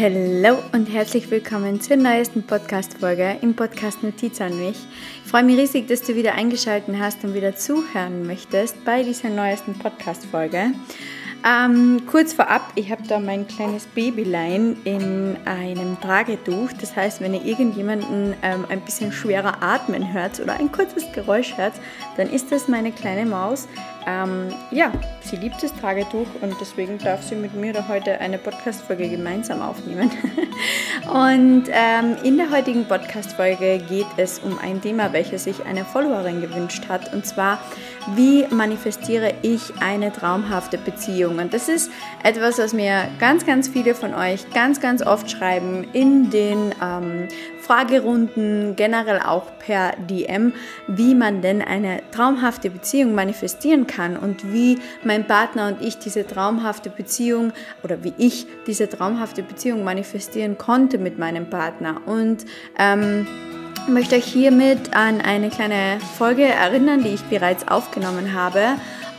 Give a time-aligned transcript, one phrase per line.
[0.00, 4.76] Hallo und herzlich willkommen zur neuesten Podcast-Folge im Podcast Notiz an mich.
[5.24, 9.28] Ich freue mich riesig, dass du wieder eingeschaltet hast und wieder zuhören möchtest bei dieser
[9.28, 10.70] neuesten Podcast-Folge.
[11.44, 16.72] Ähm, kurz vorab, ich habe da mein kleines Babylein in einem Tragetuch.
[16.80, 21.56] Das heißt, wenn ihr irgendjemanden ähm, ein bisschen schwerer atmen hört oder ein kurzes Geräusch
[21.56, 21.74] hört,
[22.16, 23.66] dann ist das meine kleine Maus.
[24.08, 24.90] Ähm, ja,
[25.20, 29.60] sie liebt das Tragetuch und deswegen darf sie mit mir da heute eine Podcast-Folge gemeinsam
[29.60, 30.10] aufnehmen.
[31.12, 36.40] und ähm, in der heutigen Podcast-Folge geht es um ein Thema, welches sich eine Followerin
[36.40, 37.12] gewünscht hat.
[37.12, 37.58] Und zwar,
[38.14, 41.38] wie manifestiere ich eine traumhafte Beziehung?
[41.38, 41.90] Und das ist
[42.22, 47.28] etwas, was mir ganz, ganz viele von euch ganz, ganz oft schreiben in den ähm,
[47.60, 50.54] Fragerunden, generell auch per DM,
[50.86, 56.26] wie man denn eine traumhafte Beziehung manifestieren kann und wie mein Partner und ich diese
[56.26, 57.52] traumhafte Beziehung
[57.82, 62.00] oder wie ich diese traumhafte Beziehung manifestieren konnte mit meinem Partner.
[62.06, 62.44] Und
[62.78, 63.26] ähm,
[63.88, 68.76] möchte euch hiermit an eine kleine Folge erinnern, die ich bereits aufgenommen habe.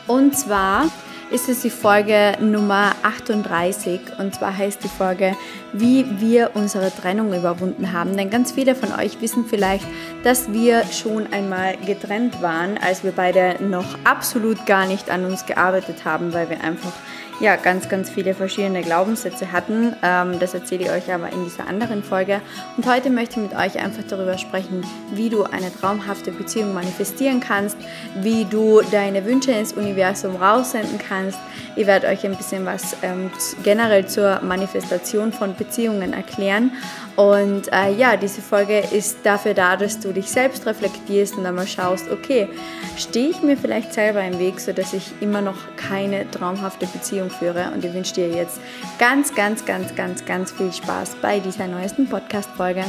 [0.08, 0.86] Und zwar
[1.32, 5.36] ist es die Folge Nummer 38 und zwar heißt die Folge,
[5.74, 8.18] wie wir unsere Trennung überwunden haben.
[8.18, 9.86] Denn ganz viele von euch wissen vielleicht,
[10.24, 15.46] dass wir schon einmal getrennt waren, als wir beide noch absolut gar nicht an uns
[15.46, 16.94] gearbeitet haben, weil wir einfach
[17.40, 19.96] ja, ganz, ganz viele verschiedene Glaubenssätze hatten.
[20.04, 22.42] Ähm, das erzähle ich euch aber in dieser anderen Folge.
[22.76, 27.40] Und heute möchte ich mit euch einfach darüber sprechen, wie du eine traumhafte Beziehung manifestieren
[27.40, 27.78] kannst,
[28.22, 31.40] wie du deine Wünsche ins Universum raussenden kannst.
[31.76, 33.32] Ich werde euch ein bisschen was ähm,
[33.64, 36.72] generell zur Manifestation von Beziehungen erklären.
[37.16, 41.56] Und äh, ja, diese Folge ist dafür da, dass du dich selbst reflektierst und dann
[41.56, 42.48] mal schaust, okay,
[42.98, 47.72] stehe ich mir vielleicht selber im Weg, sodass ich immer noch keine traumhafte Beziehung führe.
[47.74, 48.60] Und ich wünsche dir jetzt
[48.98, 52.84] ganz, ganz, ganz, ganz, ganz viel Spaß bei dieser neuesten Podcast-Folge.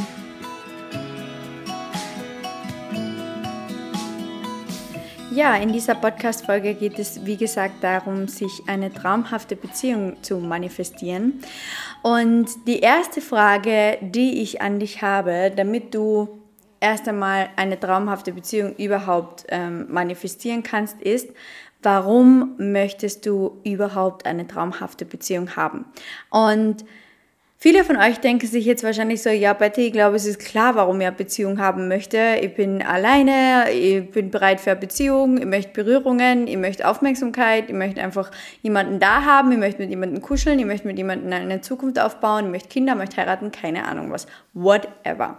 [5.32, 11.40] Ja, in dieser Podcast-Folge geht es, wie gesagt, darum, sich eine traumhafte Beziehung zu manifestieren.
[12.02, 16.40] Und die erste Frage, die ich an dich habe, damit du
[16.80, 21.28] erst einmal eine traumhafte Beziehung überhaupt ähm, manifestieren kannst, ist,
[21.82, 25.84] warum möchtest du überhaupt eine traumhafte Beziehung haben?
[26.30, 26.84] Und
[27.62, 30.76] Viele von euch denken sich jetzt wahrscheinlich so, ja, Betty, ich glaube, es ist klar,
[30.76, 32.38] warum ich eine Beziehung haben möchte.
[32.40, 37.68] Ich bin alleine, ich bin bereit für eine Beziehung, ich möchte Berührungen, ich möchte Aufmerksamkeit,
[37.68, 38.30] ich möchte einfach
[38.62, 42.46] jemanden da haben, ich möchte mit jemandem kuscheln, ich möchte mit jemandem eine Zukunft aufbauen,
[42.46, 44.26] ich möchte Kinder, ich möchte heiraten, keine Ahnung was.
[44.54, 45.36] Whatever.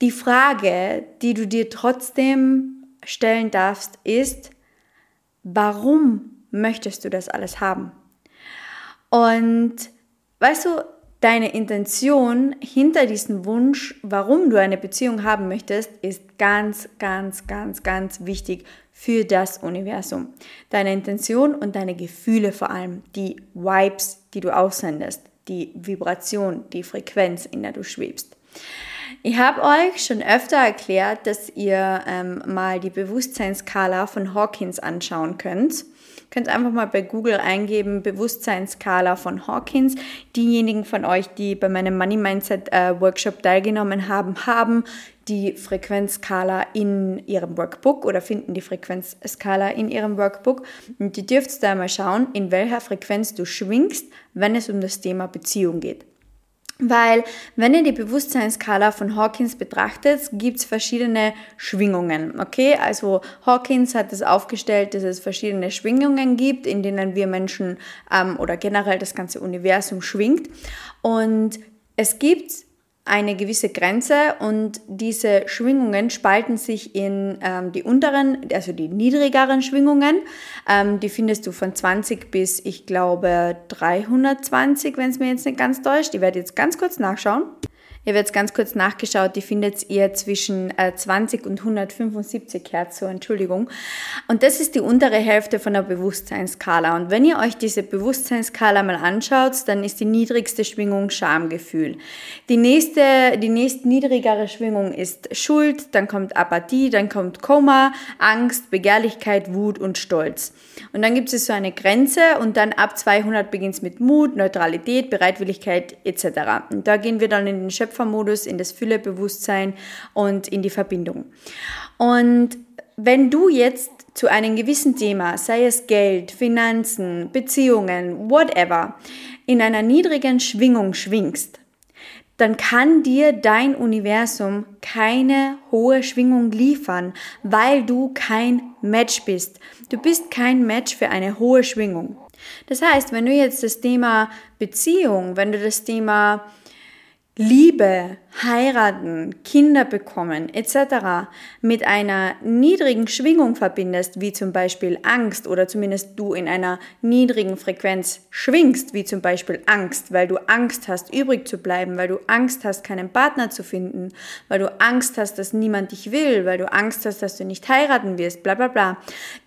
[0.00, 4.50] Die Frage, die du dir trotzdem stellen darfst, ist,
[5.42, 7.92] warum möchtest du das alles haben?
[9.10, 9.76] Und
[10.38, 10.84] weißt du,
[11.20, 17.82] deine Intention hinter diesem Wunsch, warum du eine Beziehung haben möchtest, ist ganz, ganz, ganz,
[17.82, 20.34] ganz wichtig für das Universum.
[20.70, 26.82] Deine Intention und deine Gefühle vor allem, die Vibes, die du aussendest, die Vibration, die
[26.82, 28.36] Frequenz, in der du schwebst.
[29.22, 35.38] Ich habe euch schon öfter erklärt, dass ihr ähm, mal die Bewusstseinsskala von Hawkins anschauen
[35.38, 35.84] könnt.
[36.30, 39.96] Könnt einfach mal bei Google eingeben, Bewusstseinsskala von Hawkins.
[40.36, 44.84] Diejenigen von euch, die bei meinem Money Mindset äh, Workshop teilgenommen haben, haben
[45.26, 50.62] die Frequenzskala in ihrem Workbook oder finden die Frequenzskala in ihrem Workbook.
[51.00, 55.00] Und ihr dürft da mal schauen, in welcher Frequenz du schwingst, wenn es um das
[55.00, 56.04] Thema Beziehung geht.
[56.80, 57.24] Weil
[57.56, 62.40] wenn ihr die Bewusstseinsskala von Hawkins betrachtet, gibt es verschiedene Schwingungen.
[62.40, 67.78] Okay, also Hawkins hat es aufgestellt, dass es verschiedene Schwingungen gibt, in denen wir Menschen
[68.10, 70.48] ähm, oder generell das ganze Universum schwingt.
[71.02, 71.60] Und
[71.96, 72.52] es gibt
[73.04, 79.62] eine gewisse Grenze und diese Schwingungen spalten sich in ähm, die unteren, also die niedrigeren
[79.62, 80.20] Schwingungen.
[80.68, 85.58] Ähm, die findest du von 20 bis, ich glaube, 320, wenn es mir jetzt nicht
[85.58, 86.14] ganz täuscht.
[86.14, 87.44] Ich werde jetzt ganz kurz nachschauen.
[88.10, 93.06] Ihr werdet ganz kurz nachgeschaut, die findet ihr zwischen äh, 20 und 175 Hertz, so
[93.06, 93.70] Entschuldigung.
[94.26, 96.96] Und das ist die untere Hälfte von der Bewusstseinsskala.
[96.96, 101.98] Und wenn ihr euch diese Bewusstseinsskala mal anschaut, dann ist die niedrigste Schwingung Schamgefühl.
[102.48, 108.72] Die nächste, die nächst niedrigere Schwingung ist Schuld, dann kommt Apathie, dann kommt Koma, Angst,
[108.72, 110.52] Begehrlichkeit, Wut und Stolz.
[110.92, 114.34] Und dann gibt es so eine Grenze und dann ab 200 beginnt es mit Mut,
[114.34, 116.26] Neutralität, Bereitwilligkeit etc.
[116.70, 119.74] Und da gehen wir dann in den Schöpfungsprozess Schöpfermodus, in das Füllebewusstsein
[120.14, 121.26] und in die Verbindung.
[121.98, 122.58] Und
[122.96, 128.96] wenn du jetzt zu einem gewissen Thema, sei es Geld, Finanzen, Beziehungen, whatever,
[129.46, 131.58] in einer niedrigen Schwingung schwingst,
[132.36, 137.12] dann kann dir dein Universum keine hohe Schwingung liefern,
[137.42, 139.60] weil du kein Match bist.
[139.90, 142.16] Du bist kein Match für eine hohe Schwingung.
[142.66, 146.46] Das heißt, wenn du jetzt das Thema Beziehung, wenn du das Thema
[147.36, 151.28] Liebe, heiraten, Kinder bekommen etc.
[151.60, 157.56] mit einer niedrigen Schwingung verbindest, wie zum Beispiel Angst oder zumindest du in einer niedrigen
[157.56, 162.18] Frequenz schwingst, wie zum Beispiel Angst, weil du Angst hast, übrig zu bleiben, weil du
[162.26, 164.12] Angst hast, keinen Partner zu finden,
[164.48, 167.68] weil du Angst hast, dass niemand dich will, weil du Angst hast, dass du nicht
[167.68, 168.96] heiraten wirst, bla bla bla,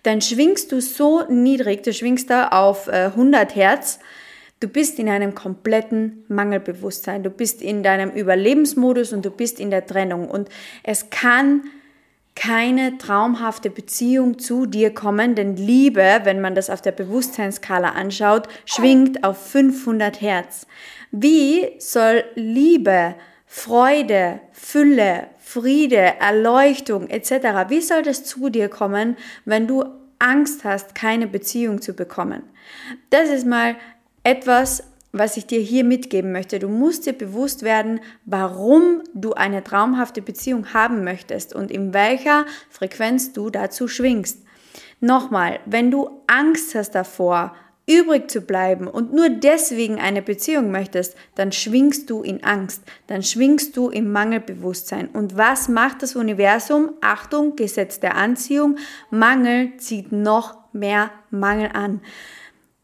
[0.02, 4.00] dann schwingst du so niedrig, du schwingst da auf äh, 100 Hertz,
[4.64, 7.22] Du bist in einem kompletten Mangelbewusstsein.
[7.22, 10.26] Du bist in deinem Überlebensmodus und du bist in der Trennung.
[10.26, 10.48] Und
[10.82, 11.64] es kann
[12.34, 18.48] keine traumhafte Beziehung zu dir kommen, denn Liebe, wenn man das auf der Bewusstseinsskala anschaut,
[18.64, 20.66] schwingt auf 500 Hertz.
[21.10, 29.66] Wie soll Liebe, Freude, Fülle, Friede, Erleuchtung etc., wie soll das zu dir kommen, wenn
[29.66, 29.84] du
[30.18, 32.44] Angst hast, keine Beziehung zu bekommen?
[33.10, 33.76] Das ist mal
[34.24, 34.82] etwas,
[35.12, 36.58] was ich dir hier mitgeben möchte.
[36.58, 42.46] Du musst dir bewusst werden, warum du eine traumhafte Beziehung haben möchtest und in welcher
[42.68, 44.44] Frequenz du dazu schwingst.
[45.00, 47.54] Nochmal, wenn du Angst hast davor,
[47.86, 53.22] übrig zu bleiben und nur deswegen eine Beziehung möchtest, dann schwingst du in Angst, dann
[53.22, 55.08] schwingst du im Mangelbewusstsein.
[55.08, 56.92] Und was macht das Universum?
[57.02, 58.78] Achtung, Gesetz der Anziehung,
[59.10, 62.00] Mangel zieht noch mehr Mangel an.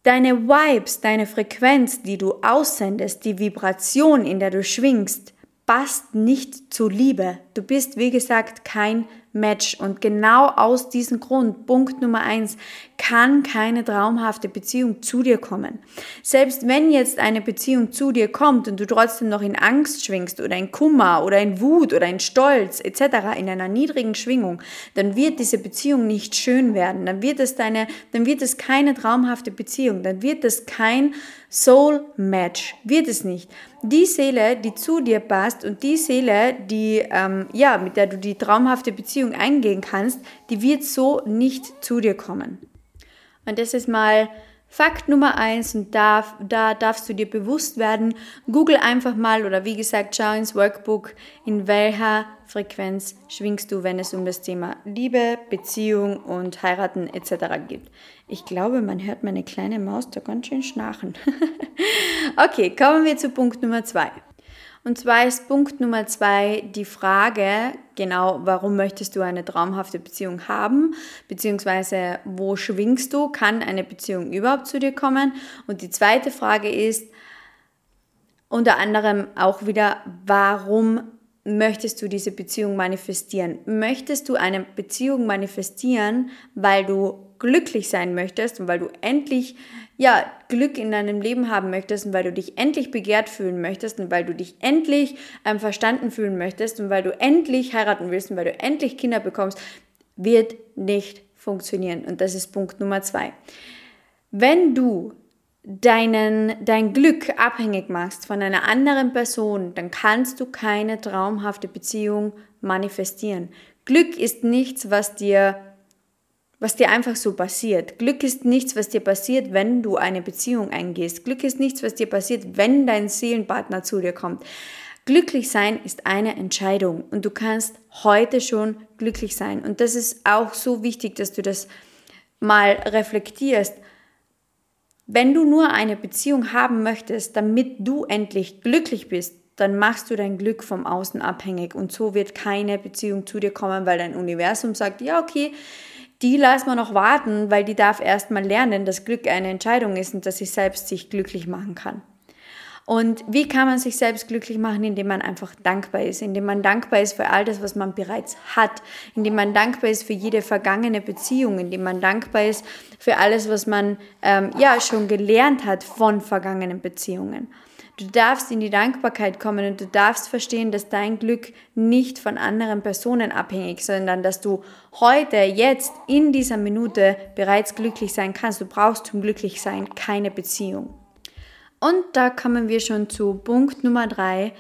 [0.02, 5.34] Deine Vibes, deine Frequenz, die du aussendest, die Vibration, in der du schwingst,
[5.66, 7.38] passt nicht zu Liebe.
[7.52, 9.78] Du bist, wie gesagt, kein Match.
[9.78, 12.56] Und genau aus diesem Grund, Punkt Nummer eins,
[13.00, 15.78] kann keine traumhafte Beziehung zu dir kommen.
[16.22, 20.38] Selbst wenn jetzt eine Beziehung zu dir kommt und du trotzdem noch in Angst schwingst
[20.38, 23.38] oder in Kummer oder in Wut oder in Stolz etc.
[23.38, 24.60] in einer niedrigen Schwingung,
[24.96, 27.06] dann wird diese Beziehung nicht schön werden.
[27.06, 30.02] Dann wird es deine, dann wird es keine traumhafte Beziehung.
[30.02, 31.14] Dann wird es kein
[31.50, 32.74] Soul Match.
[32.84, 33.50] Wird es nicht.
[33.82, 38.18] Die Seele, die zu dir passt und die Seele, die ähm, ja mit der du
[38.18, 40.20] die traumhafte Beziehung eingehen kannst,
[40.50, 42.58] die wird so nicht zu dir kommen.
[43.50, 44.28] Und das ist mal
[44.68, 48.14] Fakt Nummer eins und da, da darfst du dir bewusst werden.
[48.46, 53.98] Google einfach mal oder wie gesagt, schau ins Workbook, in welcher Frequenz schwingst du, wenn
[53.98, 57.46] es um das Thema Liebe, Beziehung und Heiraten etc.
[57.66, 57.90] geht.
[58.28, 61.14] Ich glaube, man hört meine kleine Maus da ganz schön schnarchen.
[62.36, 64.12] okay, kommen wir zu Punkt Nummer zwei.
[64.82, 70.48] Und zwar ist Punkt Nummer zwei die Frage, genau, warum möchtest du eine traumhafte Beziehung
[70.48, 70.94] haben,
[71.28, 75.34] beziehungsweise wo schwingst du, kann eine Beziehung überhaupt zu dir kommen?
[75.66, 77.12] Und die zweite Frage ist
[78.48, 81.02] unter anderem auch wieder, warum
[81.44, 83.58] möchtest du diese Beziehung manifestieren?
[83.66, 89.56] Möchtest du eine Beziehung manifestieren, weil du glücklich sein möchtest und weil du endlich
[90.00, 94.00] ja, Glück in deinem Leben haben möchtest und weil du dich endlich begehrt fühlen möchtest
[94.00, 98.30] und weil du dich endlich ähm, verstanden fühlen möchtest und weil du endlich heiraten willst
[98.30, 99.60] und weil du endlich Kinder bekommst,
[100.16, 102.06] wird nicht funktionieren.
[102.06, 103.34] Und das ist Punkt Nummer zwei.
[104.30, 105.12] Wenn du
[105.64, 112.32] deinen, dein Glück abhängig machst von einer anderen Person, dann kannst du keine traumhafte Beziehung
[112.62, 113.50] manifestieren.
[113.84, 115.69] Glück ist nichts, was dir
[116.60, 117.98] was dir einfach so passiert.
[117.98, 121.24] Glück ist nichts, was dir passiert, wenn du eine Beziehung eingehst.
[121.24, 124.44] Glück ist nichts, was dir passiert, wenn dein Seelenpartner zu dir kommt.
[125.06, 129.64] Glücklich sein ist eine Entscheidung und du kannst heute schon glücklich sein.
[129.64, 131.66] Und das ist auch so wichtig, dass du das
[132.38, 133.74] mal reflektierst.
[135.06, 140.16] Wenn du nur eine Beziehung haben möchtest, damit du endlich glücklich bist, dann machst du
[140.16, 144.14] dein Glück vom Außen abhängig und so wird keine Beziehung zu dir kommen, weil dein
[144.14, 145.52] Universum sagt, ja, okay,
[146.22, 149.96] die lassen wir noch warten, weil die darf erst mal lernen, dass Glück eine Entscheidung
[149.96, 152.02] ist und dass sie selbst sich glücklich machen kann.
[152.86, 156.60] Und wie kann man sich selbst glücklich machen, indem man einfach dankbar ist, indem man
[156.60, 158.82] dankbar ist für all das, was man bereits hat,
[159.14, 162.64] indem man dankbar ist für jede vergangene Beziehung, indem man dankbar ist
[162.98, 167.46] für alles, was man ähm, ja schon gelernt hat von vergangenen Beziehungen.
[168.00, 172.38] Du darfst in die Dankbarkeit kommen und du darfst verstehen, dass dein Glück nicht von
[172.38, 174.62] anderen Personen abhängig, ist, sondern dass du
[175.00, 178.58] heute, jetzt, in dieser Minute bereits glücklich sein kannst.
[178.58, 180.94] Du brauchst zum Glücklichsein keine Beziehung.
[181.78, 184.54] Und da kommen wir schon zu Punkt Nummer drei.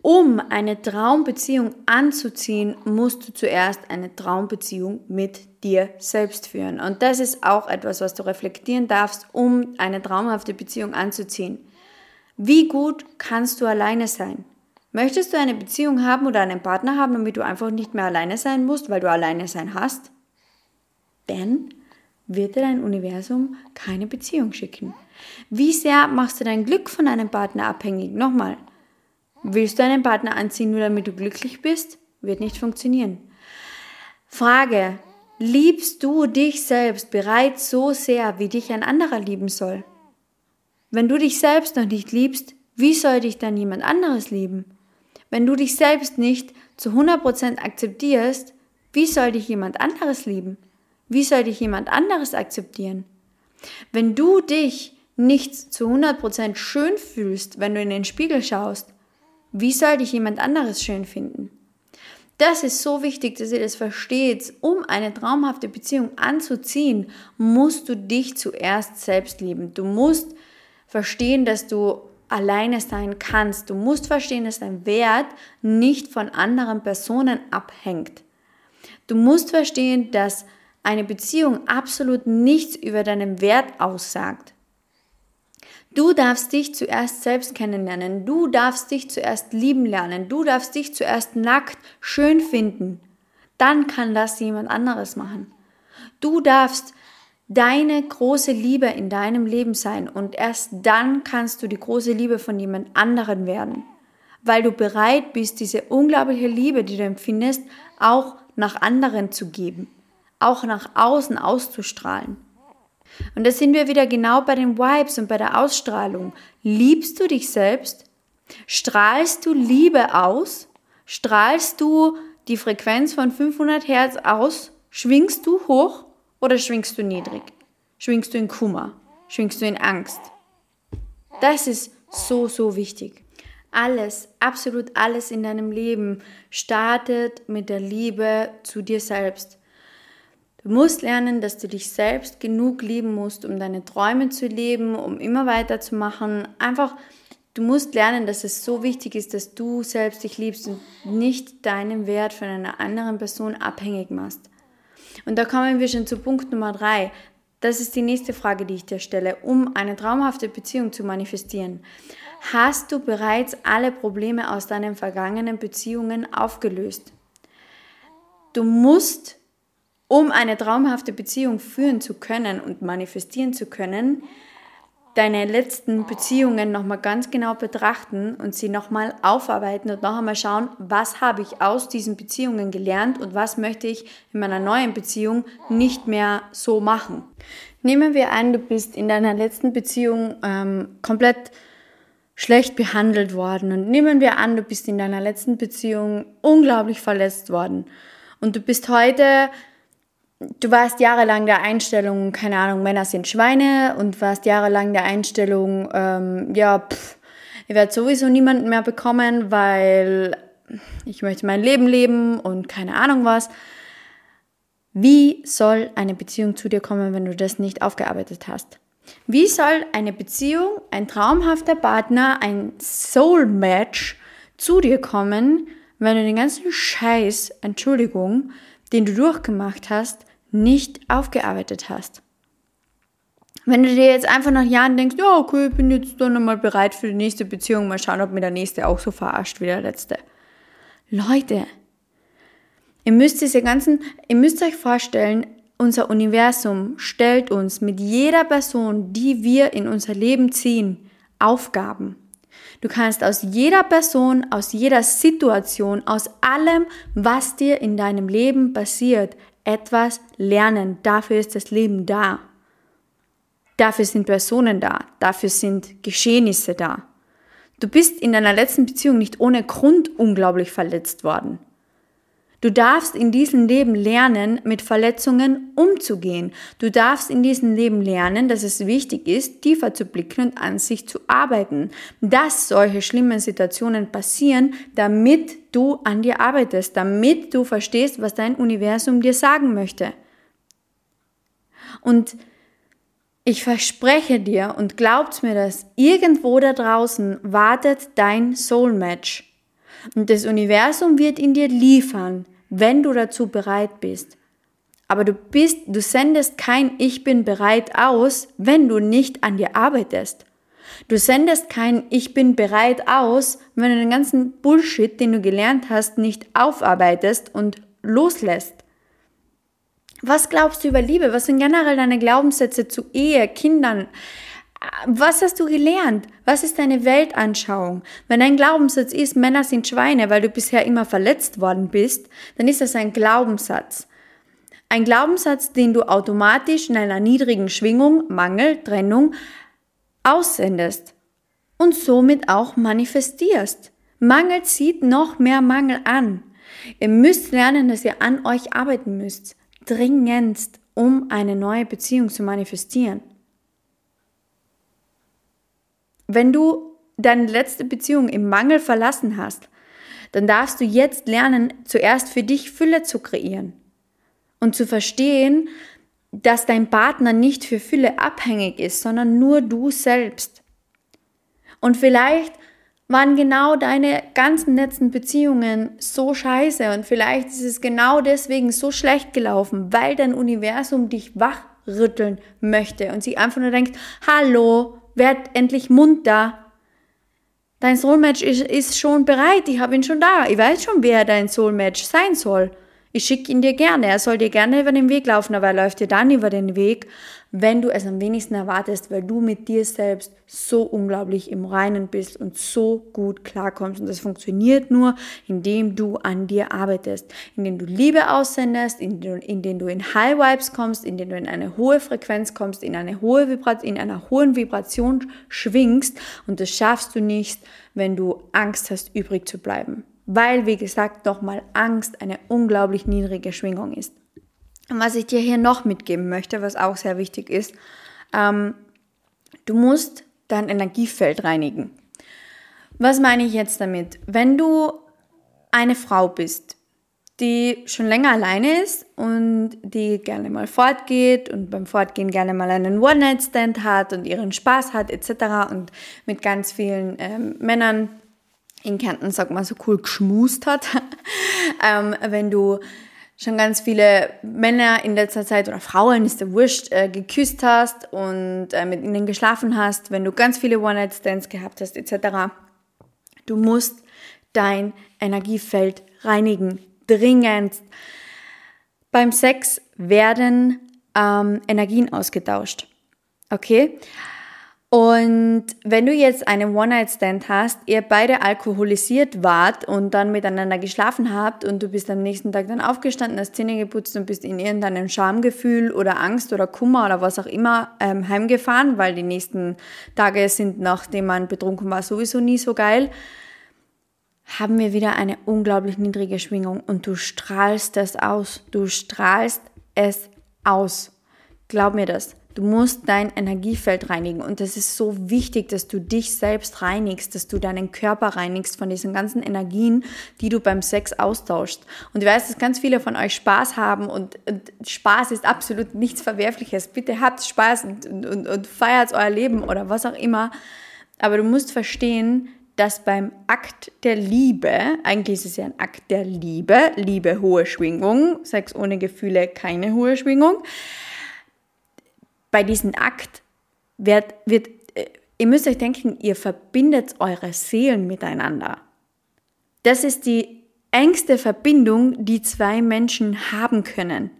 [0.00, 6.80] Um eine Traumbeziehung anzuziehen, musst du zuerst eine Traumbeziehung mit dir selbst führen.
[6.80, 11.58] Und das ist auch etwas, was du reflektieren darfst, um eine traumhafte Beziehung anzuziehen.
[12.36, 14.44] Wie gut kannst du alleine sein?
[14.90, 18.38] Möchtest du eine Beziehung haben oder einen Partner haben, damit du einfach nicht mehr alleine
[18.38, 20.10] sein musst, weil du alleine sein hast?
[21.26, 21.68] Dann
[22.26, 24.94] wird dir dein Universum keine Beziehung schicken.
[25.50, 28.12] Wie sehr machst du dein Glück von einem Partner abhängig?
[28.12, 28.56] Nochmal,
[29.42, 31.98] willst du einen Partner anziehen, nur damit du glücklich bist?
[32.20, 33.18] Wird nicht funktionieren.
[34.26, 34.98] Frage,
[35.38, 39.84] liebst du dich selbst bereits so sehr, wie dich ein anderer lieben soll?
[40.94, 44.64] Wenn du dich selbst noch nicht liebst, wie soll dich dann jemand anderes lieben?
[45.28, 48.54] Wenn du dich selbst nicht zu 100% akzeptierst,
[48.92, 50.56] wie soll dich jemand anderes lieben?
[51.08, 53.04] Wie soll dich jemand anderes akzeptieren?
[53.90, 58.94] Wenn du dich nicht zu 100% schön fühlst, wenn du in den Spiegel schaust,
[59.50, 61.50] wie soll dich jemand anderes schön finden?
[62.38, 64.54] Das ist so wichtig, dass ihr das versteht.
[64.60, 69.74] Um eine traumhafte Beziehung anzuziehen, musst du dich zuerst selbst lieben.
[69.74, 70.36] Du musst
[70.94, 73.68] verstehen, dass du alleine sein kannst.
[73.68, 75.26] Du musst verstehen, dass dein Wert
[75.60, 78.22] nicht von anderen Personen abhängt.
[79.08, 80.46] Du musst verstehen, dass
[80.84, 84.54] eine Beziehung absolut nichts über deinen Wert aussagt.
[85.90, 88.24] Du darfst dich zuerst selbst kennenlernen.
[88.24, 90.28] Du darfst dich zuerst lieben lernen.
[90.28, 93.00] Du darfst dich zuerst nackt schön finden.
[93.58, 95.52] Dann kann das jemand anderes machen.
[96.20, 96.94] Du darfst
[97.48, 102.38] deine große Liebe in deinem Leben sein und erst dann kannst du die große Liebe
[102.38, 103.84] von jemand anderen werden,
[104.42, 107.62] weil du bereit bist, diese unglaubliche Liebe, die du empfindest,
[107.98, 109.88] auch nach anderen zu geben,
[110.38, 112.36] auch nach außen auszustrahlen.
[113.34, 116.32] Und da sind wir wieder genau bei den Vibes und bei der Ausstrahlung.
[116.62, 118.04] Liebst du dich selbst?
[118.66, 120.68] Strahlst du Liebe aus?
[121.06, 122.16] Strahlst du
[122.48, 124.72] die Frequenz von 500 Hertz aus?
[124.90, 126.03] Schwingst du hoch?
[126.44, 127.40] Oder schwingst du niedrig?
[127.96, 128.92] Schwingst du in Kummer?
[129.28, 130.20] Schwingst du in Angst?
[131.40, 133.24] Das ist so, so wichtig.
[133.70, 136.20] Alles, absolut alles in deinem Leben
[136.50, 139.58] startet mit der Liebe zu dir selbst.
[140.62, 144.96] Du musst lernen, dass du dich selbst genug lieben musst, um deine Träume zu leben,
[144.96, 146.46] um immer weiterzumachen.
[146.58, 146.94] Einfach,
[147.54, 151.64] du musst lernen, dass es so wichtig ist, dass du selbst dich liebst und nicht
[151.64, 154.50] deinen Wert von einer anderen Person abhängig machst.
[155.24, 157.12] Und da kommen wir schon zu Punkt Nummer drei.
[157.60, 161.80] Das ist die nächste Frage, die ich dir stelle, um eine traumhafte Beziehung zu manifestieren.
[162.52, 167.12] Hast du bereits alle Probleme aus deinen vergangenen Beziehungen aufgelöst?
[168.52, 169.36] Du musst,
[170.08, 174.24] um eine traumhafte Beziehung führen zu können und manifestieren zu können,
[175.14, 180.68] deine letzten Beziehungen nochmal ganz genau betrachten und sie nochmal aufarbeiten und noch einmal schauen,
[180.78, 185.44] was habe ich aus diesen Beziehungen gelernt und was möchte ich in meiner neuen Beziehung
[185.68, 187.22] nicht mehr so machen.
[187.82, 191.52] Nehmen wir an, du bist in deiner letzten Beziehung ähm, komplett
[192.34, 197.50] schlecht behandelt worden und nehmen wir an, du bist in deiner letzten Beziehung unglaublich verletzt
[197.50, 197.84] worden
[198.40, 199.48] und du bist heute
[200.40, 205.88] du warst jahrelang der Einstellung, keine Ahnung, Männer sind Schweine und warst jahrelang der Einstellung,
[205.92, 207.18] ähm, ja, pff,
[207.66, 210.36] ich werde sowieso niemanden mehr bekommen, weil
[211.04, 213.48] ich möchte mein Leben leben und keine Ahnung was.
[214.92, 218.78] Wie soll eine Beziehung zu dir kommen, wenn du das nicht aufgearbeitet hast?
[219.26, 224.18] Wie soll eine Beziehung, ein traumhafter Partner, ein Soul Match
[224.56, 228.52] zu dir kommen, wenn du den ganzen Scheiß, Entschuldigung,
[228.94, 232.22] den du durchgemacht hast, nicht aufgearbeitet hast.
[233.66, 236.58] Wenn du dir jetzt einfach nach Jahren denkst, ja, okay, ich bin jetzt dann nochmal
[236.58, 239.66] bereit für die nächste Beziehung, mal schauen, ob mir der nächste auch so verarscht wie
[239.66, 240.16] der letzte.
[241.10, 241.66] Leute,
[243.02, 245.44] ihr müsst diese ganzen, ihr müsst euch vorstellen,
[245.76, 251.10] unser Universum stellt uns mit jeder Person, die wir in unser Leben ziehen,
[251.40, 252.14] Aufgaben.
[252.80, 258.72] Du kannst aus jeder Person, aus jeder Situation, aus allem, was dir in deinem Leben
[258.72, 260.98] passiert, etwas lernen.
[261.02, 262.40] Dafür ist das Leben da.
[263.76, 265.00] Dafür sind Personen da.
[265.18, 267.02] Dafür sind Geschehnisse da.
[267.80, 271.58] Du bist in deiner letzten Beziehung nicht ohne Grund unglaublich verletzt worden.
[272.64, 276.50] Du darfst in diesem Leben lernen, mit Verletzungen umzugehen.
[276.78, 280.78] Du darfst in diesem Leben lernen, dass es wichtig ist, tiefer zu blicken und an
[280.78, 281.90] sich zu arbeiten.
[282.22, 288.54] Dass solche schlimmen Situationen passieren, damit du an dir arbeitest, damit du verstehst, was dein
[288.54, 290.14] Universum dir sagen möchte.
[292.00, 292.34] Und
[293.44, 299.52] ich verspreche dir und glaubt mir das, irgendwo da draußen wartet dein Soul Match.
[300.14, 304.36] Und das Universum wird ihn dir liefern, wenn du dazu bereit bist.
[305.06, 309.76] Aber du bist, du sendest kein Ich bin bereit aus, wenn du nicht an dir
[309.76, 310.44] arbeitest.
[311.08, 315.88] Du sendest kein Ich bin bereit aus, wenn du den ganzen Bullshit, den du gelernt
[315.88, 318.74] hast, nicht aufarbeitest und loslässt.
[320.22, 321.32] Was glaubst du über Liebe?
[321.32, 324.08] Was sind generell deine Glaubenssätze zu Ehe, Kindern?
[325.06, 326.26] Was hast du gelernt?
[326.44, 328.02] Was ist deine Weltanschauung?
[328.28, 332.68] Wenn dein Glaubenssatz ist, Männer sind Schweine, weil du bisher immer verletzt worden bist, dann
[332.68, 334.08] ist das ein Glaubenssatz.
[334.88, 339.34] Ein Glaubenssatz, den du automatisch in einer niedrigen Schwingung, Mangel, Trennung
[340.22, 341.14] aussendest
[341.78, 343.92] und somit auch manifestierst.
[344.18, 346.42] Mangel zieht noch mehr Mangel an.
[346.98, 349.56] Ihr müsst lernen, dass ihr an euch arbeiten müsst.
[349.84, 353.20] Dringendst, um eine neue Beziehung zu manifestieren.
[356.26, 359.68] Wenn du deine letzte Beziehung im Mangel verlassen hast,
[360.32, 363.72] dann darfst du jetzt lernen, zuerst für dich Fülle zu kreieren
[364.60, 365.68] und zu verstehen,
[366.32, 370.62] dass dein Partner nicht für Fülle abhängig ist, sondern nur du selbst.
[371.80, 372.52] Und vielleicht
[373.06, 378.90] waren genau deine ganzen letzten Beziehungen so scheiße und vielleicht ist es genau deswegen so
[378.90, 385.50] schlecht gelaufen, weil dein Universum dich wachrütteln möchte und sie einfach nur denkt, hallo, werd
[385.54, 386.58] endlich munter.
[387.80, 391.24] Dein Soulmatch ist, ist schon bereit, ich habe ihn schon da, ich weiß schon, wer
[391.24, 392.70] dein Soulmatch sein soll.
[393.16, 394.08] Ich schicke ihn dir gerne.
[394.08, 396.74] Er soll dir gerne über den Weg laufen, aber er läuft dir dann über den
[396.74, 397.06] Weg,
[397.52, 402.08] wenn du es am wenigsten erwartest, weil du mit dir selbst so unglaublich im Reinen
[402.08, 404.00] bist und so gut klarkommst.
[404.00, 405.14] Und das funktioniert nur,
[405.46, 411.04] indem du an dir arbeitest, indem du Liebe aussendest, indem, du in High Vibes kommst,
[411.04, 413.44] indem du in eine hohe Frequenz kommst, in eine hohe
[413.82, 416.18] in einer hohen Vibration schwingst.
[416.48, 417.60] Und das schaffst du nicht,
[417.94, 423.52] wenn du Angst hast, übrig zu bleiben weil, wie gesagt, nochmal Angst eine unglaublich niedrige
[423.52, 424.14] Schwingung ist.
[424.90, 427.74] Und was ich dir hier noch mitgeben möchte, was auch sehr wichtig ist,
[428.32, 428.74] ähm,
[429.64, 431.90] du musst dein Energiefeld reinigen.
[432.98, 434.18] Was meine ich jetzt damit?
[434.26, 434.92] Wenn du
[435.70, 436.76] eine Frau bist,
[437.40, 442.70] die schon länger alleine ist und die gerne mal fortgeht und beim Fortgehen gerne mal
[442.70, 445.70] einen One-Night-Stand hat und ihren Spaß hat etc.
[445.72, 445.90] und
[446.26, 448.08] mit ganz vielen ähm, Männern
[448.84, 450.86] in Kärnten sagt man so cool geschmust hat.
[451.84, 452.78] ähm, wenn du
[453.36, 458.12] schon ganz viele Männer in letzter Zeit oder Frauen, ist der wurscht, äh, geküsst hast
[458.12, 462.52] und äh, mit ihnen geschlafen hast, wenn du ganz viele One-Night-Stands gehabt hast, etc.
[463.46, 464.04] Du musst
[464.52, 467.74] dein Energiefeld reinigen, dringend.
[469.10, 470.78] Beim Sex werden
[471.14, 472.86] ähm, Energien ausgetauscht.
[473.50, 473.98] Okay?
[474.94, 481.34] Und wenn du jetzt einen One-Night-Stand hast, ihr beide alkoholisiert wart und dann miteinander geschlafen
[481.34, 484.60] habt und du bist am nächsten Tag dann aufgestanden, hast Zähne geputzt und bist in
[484.60, 489.74] irgendeinem Schamgefühl oder Angst oder Kummer oder was auch immer ähm, heimgefahren, weil die nächsten
[490.14, 493.10] Tage sind, nachdem man betrunken war, sowieso nie so geil,
[494.60, 498.64] haben wir wieder eine unglaublich niedrige Schwingung und du strahlst es aus.
[498.70, 499.62] Du strahlst
[499.96, 500.30] es
[500.62, 501.10] aus.
[501.66, 502.36] Glaub mir das.
[502.54, 507.34] Du musst dein Energiefeld reinigen und das ist so wichtig, dass du dich selbst reinigst,
[507.34, 510.04] dass du deinen Körper reinigst von diesen ganzen Energien,
[510.40, 511.84] die du beim Sex austauschst.
[512.12, 515.96] Und ich weiß, dass ganz viele von euch Spaß haben und, und Spaß ist absolut
[515.96, 516.86] nichts Verwerfliches.
[516.86, 520.52] Bitte habt Spaß und, und, und feiert euer Leben oder was auch immer.
[521.18, 526.10] Aber du musst verstehen, dass beim Akt der Liebe, eigentlich ist es ja ein Akt
[526.10, 530.62] der Liebe, Liebe hohe Schwingung, Sex ohne Gefühle keine hohe Schwingung,
[532.54, 533.42] bei diesem Akt
[533.98, 535.06] wird, wird, äh,
[535.38, 538.80] ihr müsst euch denken, ihr verbindet eure Seelen miteinander.
[539.82, 540.62] Das ist die
[540.92, 544.30] engste Verbindung, die zwei Menschen haben können.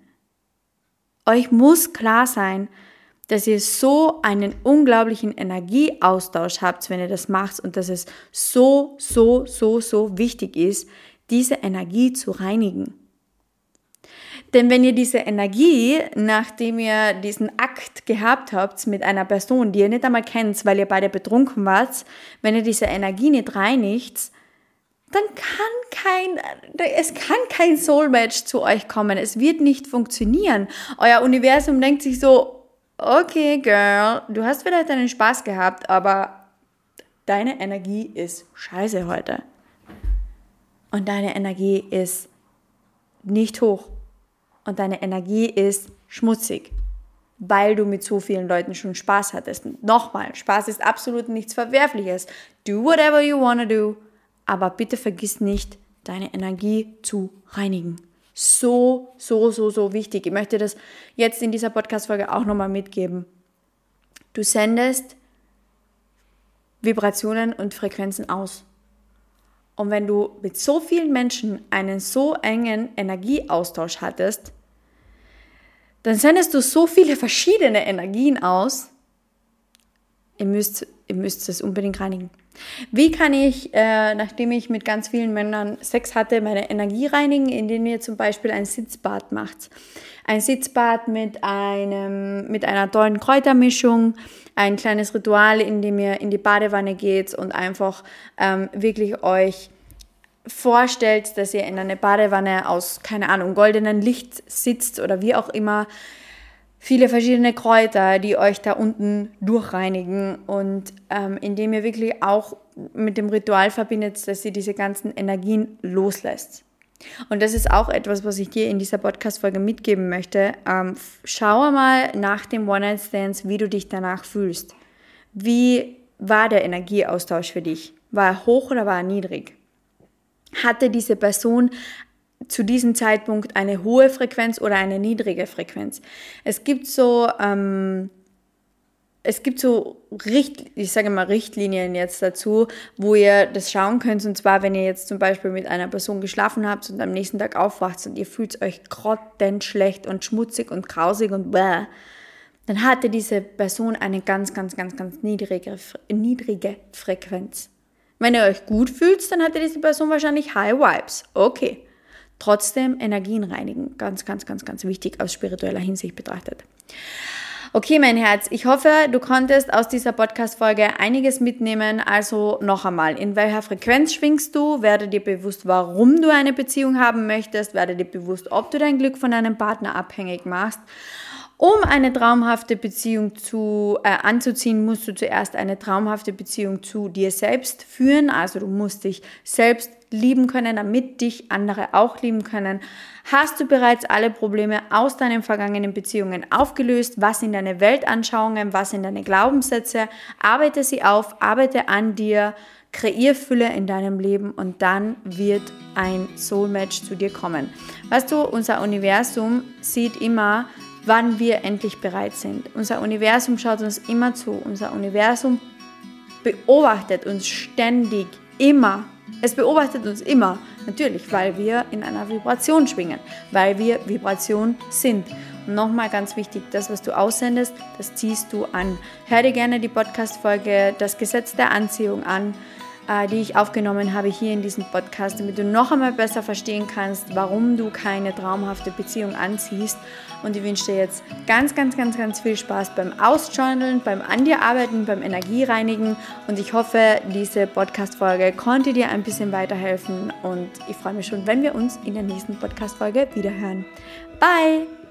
[1.27, 2.69] Euch muss klar sein,
[3.27, 8.95] dass ihr so einen unglaublichen Energieaustausch habt, wenn ihr das macht und dass es so,
[9.01, 10.89] so, so, so wichtig ist,
[11.31, 12.95] diese Energie zu reinigen.
[14.55, 19.81] Denn wenn ihr diese Energie, nachdem ihr diesen Akt gehabt habt mit einer Person, die
[19.81, 22.05] ihr nicht einmal kennt, weil ihr beide betrunken wart,
[22.41, 24.31] wenn ihr diese Energie nicht reinigt,
[25.11, 26.41] dann kann kein,
[26.97, 29.19] es kann kein Soulmatch zu euch kommen.
[29.19, 30.69] Es wird nicht funktionieren.
[30.99, 32.65] Euer Universum denkt sich so,
[32.97, 36.47] okay, Girl, du hast vielleicht deinen Spaß gehabt, aber
[37.27, 39.43] deine Energie ist scheiße heute.
[40.93, 42.29] Und deine Energie ist
[43.25, 43.94] nicht hoch
[44.65, 46.73] und deine Energie ist schmutzig,
[47.39, 49.67] weil du mit so vielen Leuten schon Spaß hattest.
[49.83, 52.27] Nochmal, Spaß ist absolut nichts Verwerfliches.
[52.67, 53.97] Do whatever you wanna do,
[54.47, 57.97] aber bitte vergiss nicht, deine Energie zu reinigen.
[58.35, 60.27] So, so, so, so wichtig.
[60.27, 60.77] Ich möchte das
[61.15, 63.27] jetzt in dieser Podcast-Folge auch nochmal mitgeben.
[64.33, 65.15] Du sendest
[66.83, 68.65] Vibrationen und Frequenzen aus.
[69.77, 74.53] Und wenn du mit so vielen Menschen einen so engen Energieaustausch hattest,
[76.05, 78.91] dann sendest du so viele verschiedene Energien aus.
[80.39, 82.31] Ihr müsst, ihr müsst es unbedingt reinigen.
[82.93, 87.49] Wie kann ich, äh, nachdem ich mit ganz vielen Männern Sex hatte, meine Energie reinigen,
[87.49, 89.71] indem ihr zum Beispiel ein Sitzbad macht?
[90.25, 94.15] Ein Sitzbad mit, einem, mit einer tollen Kräutermischung,
[94.55, 98.05] ein kleines Ritual, in dem ihr in die Badewanne geht und einfach
[98.39, 99.71] ähm, wirklich euch
[100.47, 105.49] vorstellt, dass ihr in einer Badewanne aus, keine Ahnung, goldenen Licht sitzt oder wie auch
[105.49, 105.87] immer,
[106.79, 112.57] viele verschiedene Kräuter, die euch da unten durchreinigen und ähm, indem ihr wirklich auch
[112.93, 116.65] mit dem Ritual verbindet, dass ihr diese ganzen Energien loslässt.
[117.29, 120.53] Und das ist auch etwas, was ich dir in dieser Podcast-Folge mitgeben möchte.
[120.67, 124.75] Ähm, schau mal nach dem One-Night-Stands, wie du dich danach fühlst.
[125.33, 127.93] Wie war der Energieaustausch für dich?
[128.11, 129.55] War er hoch oder war er niedrig?
[130.63, 131.71] Hatte diese Person
[132.49, 136.01] zu diesem Zeitpunkt eine hohe Frequenz oder eine niedrige Frequenz.
[136.45, 138.11] Es gibt so, ähm,
[139.27, 144.25] es gibt so Richt, ich sage mal Richtlinien jetzt dazu, wo ihr das schauen könnt.
[144.27, 147.39] Und zwar, wenn ihr jetzt zum Beispiel mit einer Person geschlafen habt und am nächsten
[147.39, 151.87] Tag aufwacht und ihr fühlt euch grottenschlecht und schmutzig und grausig und bäh,
[152.67, 155.77] dann hatte diese Person eine ganz, ganz, ganz, ganz niedrige,
[156.13, 157.71] niedrige Frequenz.
[158.19, 161.25] Wenn ihr euch gut fühlt, dann hatte diese Person wahrscheinlich High Vibes.
[161.33, 161.83] Okay.
[162.39, 163.97] Trotzdem Energien reinigen.
[163.97, 166.65] Ganz, ganz, ganz, ganz wichtig aus spiritueller Hinsicht betrachtet.
[167.77, 171.99] Okay, mein Herz, ich hoffe, du konntest aus dieser Podcast-Folge einiges mitnehmen.
[171.99, 174.81] Also noch einmal, in welcher Frequenz schwingst du?
[174.81, 177.75] Werde dir bewusst, warum du eine Beziehung haben möchtest.
[177.75, 180.79] Werde dir bewusst, ob du dein Glück von deinem Partner abhängig machst.
[181.57, 187.31] Um eine traumhafte Beziehung zu, äh, anzuziehen, musst du zuerst eine traumhafte Beziehung zu dir
[187.31, 188.29] selbst führen.
[188.29, 192.81] Also du musst dich selbst lieben können, damit dich andere auch lieben können.
[193.31, 197.15] Hast du bereits alle Probleme aus deinen vergangenen Beziehungen aufgelöst?
[197.21, 198.73] Was sind deine Weltanschauungen?
[198.73, 200.09] Was sind deine Glaubenssätze?
[200.41, 202.55] Arbeite sie auf, arbeite an dir,
[202.93, 205.63] kreier Fülle in deinem Leben und dann wird
[205.95, 207.73] ein Soulmatch zu dir kommen.
[208.09, 210.67] Weißt du, unser Universum sieht immer,
[211.07, 212.71] wann wir endlich bereit sind.
[212.75, 214.53] Unser Universum schaut uns immer zu.
[214.53, 215.61] Unser Universum
[216.43, 218.27] beobachtet uns ständig,
[218.59, 219.05] immer.
[219.43, 220.59] Es beobachtet uns immer.
[220.87, 223.19] Natürlich, weil wir in einer Vibration schwingen,
[223.51, 225.27] weil wir Vibration sind.
[225.67, 228.99] Und nochmal ganz wichtig, das, was du aussendest, das ziehst du an.
[229.27, 232.55] Hör dir gerne die Podcast-Folge Das Gesetz der Anziehung an.
[233.07, 236.87] Äh, die ich aufgenommen habe hier in diesem Podcast, damit du noch einmal besser verstehen
[236.87, 239.99] kannst, warum du keine traumhafte Beziehung anziehst.
[240.43, 244.47] Und ich wünsche dir jetzt ganz, ganz, ganz, ganz viel Spaß beim Ausjournalen, beim An
[244.47, 246.17] dir arbeiten, beim Energiereinigen.
[246.47, 250.33] Und ich hoffe, diese Podcast-Folge konnte dir ein bisschen weiterhelfen.
[250.43, 253.85] Und ich freue mich schon, wenn wir uns in der nächsten Podcast-Folge wiederhören.
[254.41, 255.04] Bye!